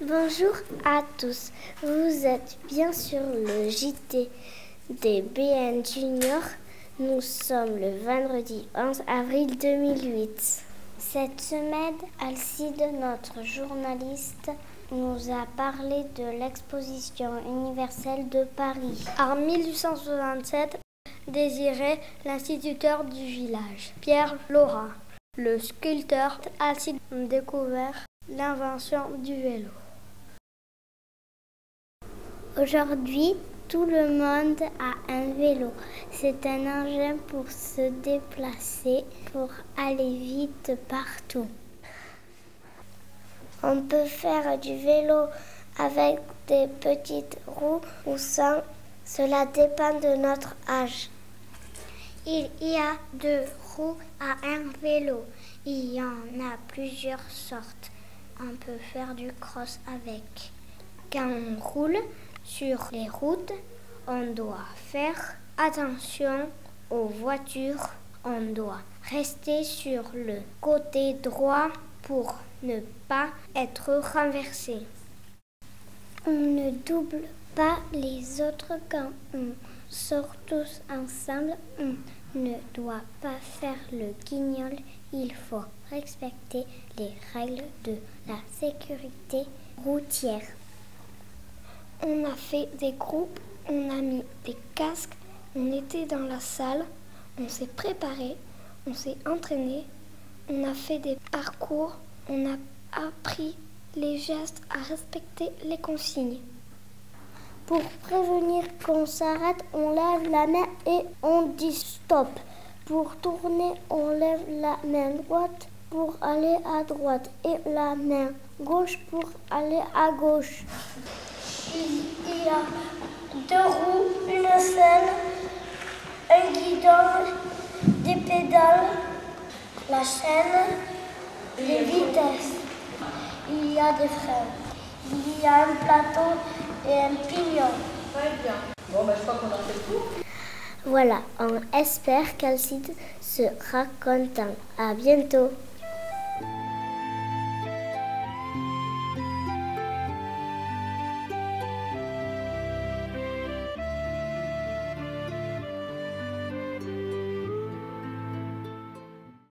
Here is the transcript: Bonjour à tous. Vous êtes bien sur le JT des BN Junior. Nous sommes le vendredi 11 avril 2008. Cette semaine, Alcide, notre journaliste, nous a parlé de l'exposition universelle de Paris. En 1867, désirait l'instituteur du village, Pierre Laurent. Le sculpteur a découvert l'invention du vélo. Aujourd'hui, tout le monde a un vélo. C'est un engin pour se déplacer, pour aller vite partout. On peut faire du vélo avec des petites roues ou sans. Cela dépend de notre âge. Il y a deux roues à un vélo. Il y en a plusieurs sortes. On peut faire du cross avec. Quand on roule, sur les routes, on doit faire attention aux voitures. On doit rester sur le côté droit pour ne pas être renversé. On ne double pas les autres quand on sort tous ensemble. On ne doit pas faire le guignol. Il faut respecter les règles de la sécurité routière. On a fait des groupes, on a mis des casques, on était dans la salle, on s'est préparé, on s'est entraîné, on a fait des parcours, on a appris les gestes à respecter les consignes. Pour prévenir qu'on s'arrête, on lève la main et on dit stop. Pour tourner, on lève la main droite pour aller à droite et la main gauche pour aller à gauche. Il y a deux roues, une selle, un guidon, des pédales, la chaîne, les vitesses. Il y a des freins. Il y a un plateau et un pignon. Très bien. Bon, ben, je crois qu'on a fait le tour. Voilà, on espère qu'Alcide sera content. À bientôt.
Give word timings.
Bonjour 0.00 0.54
à 0.84 1.02
tous. 1.18 1.52
Vous 1.82 2.26
êtes 2.26 2.56
bien 2.66 2.92
sur 2.92 3.20
le 3.20 3.68
JT 3.68 4.28
des 4.88 5.22
BN 5.22 5.84
Junior. 5.84 6.42
Nous 6.98 7.20
sommes 7.20 7.76
le 7.78 7.98
vendredi 7.98 8.66
11 8.74 9.02
avril 9.06 9.56
2008. 9.58 10.64
Cette 10.98 11.40
semaine, 11.40 11.96
Alcide, 12.20 12.82
notre 12.98 13.44
journaliste, 13.44 14.50
nous 14.90 15.30
a 15.30 15.46
parlé 15.56 16.04
de 16.16 16.38
l'exposition 16.38 17.32
universelle 17.46 18.28
de 18.30 18.44
Paris. 18.56 19.04
En 19.18 19.36
1867, 19.36 20.80
désirait 21.28 22.00
l'instituteur 22.24 23.04
du 23.04 23.24
village, 23.24 23.92
Pierre 24.00 24.36
Laurent. 24.48 24.88
Le 25.36 25.58
sculpteur 25.58 26.40
a 26.58 26.72
découvert 27.10 28.06
l'invention 28.28 29.10
du 29.18 29.34
vélo. 29.34 29.68
Aujourd'hui, 32.60 33.34
tout 33.66 33.86
le 33.86 34.08
monde 34.08 34.60
a 34.78 35.10
un 35.10 35.32
vélo. 35.32 35.72
C'est 36.10 36.44
un 36.44 36.82
engin 36.82 37.16
pour 37.28 37.50
se 37.50 37.88
déplacer, 38.02 39.06
pour 39.32 39.48
aller 39.78 40.18
vite 40.18 40.72
partout. 40.86 41.48
On 43.62 43.80
peut 43.80 44.04
faire 44.04 44.58
du 44.58 44.76
vélo 44.76 45.28
avec 45.78 46.18
des 46.46 46.66
petites 46.78 47.38
roues 47.46 47.80
ou 48.04 48.18
sans. 48.18 48.60
Cela 49.06 49.46
dépend 49.46 49.98
de 49.98 50.16
notre 50.16 50.54
âge. 50.68 51.08
Il 52.26 52.50
y 52.60 52.76
a 52.76 52.98
deux 53.14 53.44
roues 53.74 53.96
à 54.20 54.46
un 54.46 54.64
vélo. 54.82 55.24
Il 55.64 55.94
y 55.94 56.02
en 56.02 56.44
a 56.44 56.58
plusieurs 56.68 57.30
sortes. 57.30 57.90
On 58.38 58.54
peut 58.56 58.78
faire 58.92 59.14
du 59.14 59.32
cross 59.40 59.80
avec. 59.86 60.52
Quand 61.10 61.30
on 61.30 61.58
roule, 61.58 61.98
sur 62.44 62.88
les 62.92 63.08
routes, 63.08 63.52
on 64.06 64.32
doit 64.32 64.66
faire 64.76 65.36
attention 65.56 66.48
aux 66.90 67.06
voitures. 67.06 67.88
On 68.24 68.52
doit 68.52 68.80
rester 69.10 69.64
sur 69.64 70.04
le 70.14 70.38
côté 70.60 71.14
droit 71.14 71.68
pour 72.02 72.34
ne 72.62 72.80
pas 73.08 73.28
être 73.56 74.00
renversé. 74.14 74.78
On 76.26 76.30
ne 76.30 76.70
double 76.70 77.24
pas 77.54 77.78
les 77.92 78.40
autres 78.40 78.74
quand 78.88 79.10
on 79.34 79.48
sort 79.88 80.36
tous 80.46 80.80
ensemble. 80.88 81.56
On 81.80 81.96
ne 82.38 82.54
doit 82.74 83.02
pas 83.20 83.38
faire 83.60 83.78
le 83.92 84.14
guignol. 84.24 84.76
Il 85.12 85.34
faut 85.34 85.64
respecter 85.90 86.64
les 86.96 87.12
règles 87.34 87.64
de 87.84 87.96
la 88.28 88.38
sécurité 88.58 89.44
routière. 89.84 90.46
On 92.04 92.24
a 92.24 92.34
fait 92.34 92.68
des 92.80 92.92
groupes, 92.92 93.38
on 93.68 93.90
a 93.90 94.00
mis 94.00 94.24
des 94.44 94.56
casques, 94.74 95.16
on 95.54 95.70
était 95.72 96.04
dans 96.04 96.26
la 96.26 96.40
salle, 96.40 96.84
on 97.40 97.48
s'est 97.48 97.68
préparé, 97.68 98.36
on 98.88 98.92
s'est 98.92 99.16
entraîné, 99.24 99.86
on 100.50 100.64
a 100.64 100.74
fait 100.74 100.98
des 100.98 101.16
parcours, 101.30 101.96
on 102.28 102.46
a 102.46 102.56
appris 102.92 103.56
les 103.94 104.18
gestes 104.18 104.62
à 104.70 104.82
respecter 104.82 105.50
les 105.64 105.78
consignes. 105.78 106.38
Pour 107.66 107.82
prévenir 108.02 108.64
qu'on 108.84 109.06
s'arrête, 109.06 109.64
on 109.72 109.90
lève 109.90 110.28
la 110.28 110.48
main 110.48 110.66
et 110.86 111.06
on 111.22 111.42
dit 111.42 111.72
stop. 111.72 112.28
Pour 112.84 113.14
tourner, 113.16 113.74
on 113.90 114.08
lève 114.10 114.42
la 114.60 114.76
main 114.84 115.10
droite 115.10 115.68
pour 115.88 116.16
aller 116.20 116.56
à 116.64 116.82
droite 116.82 117.30
et 117.44 117.70
la 117.70 117.94
main 117.94 118.30
gauche 118.60 118.98
pour 119.08 119.24
aller 119.50 119.80
à 119.94 120.10
gauche. 120.10 120.64
Il 121.74 122.44
y 122.44 122.48
a 122.48 122.60
deux 123.48 123.68
roues, 123.68 124.28
une 124.28 124.60
selle, 124.60 125.08
un 126.30 126.52
guidon, 126.52 127.32
des 128.04 128.16
pédales, 128.16 128.90
la 129.88 130.02
chaîne, 130.02 130.76
les 131.58 131.84
vitesses. 131.84 132.56
Il 133.50 133.72
y 133.72 133.80
a 133.80 133.92
des 133.92 134.08
freins. 134.08 134.48
Il 135.10 135.42
y 135.42 135.46
a 135.46 135.62
un 135.62 135.74
plateau 135.76 136.38
et 136.86 136.98
un 137.04 137.14
pignon. 137.26 137.70
Très 138.14 138.30
bien. 138.42 138.54
Bon, 138.90 139.04
ben, 139.04 139.14
je 139.16 139.22
crois 139.22 139.34
qu'on 139.34 139.46
a 139.46 139.58
fait 139.58 139.74
le 139.74 139.94
tour. 139.94 140.02
Voilà, 140.84 141.22
on 141.38 141.78
espère 141.78 142.36
qu'Alcide 142.36 142.92
sera 143.20 143.84
content. 144.02 144.54
À 144.78 144.94
bientôt. 144.94 145.50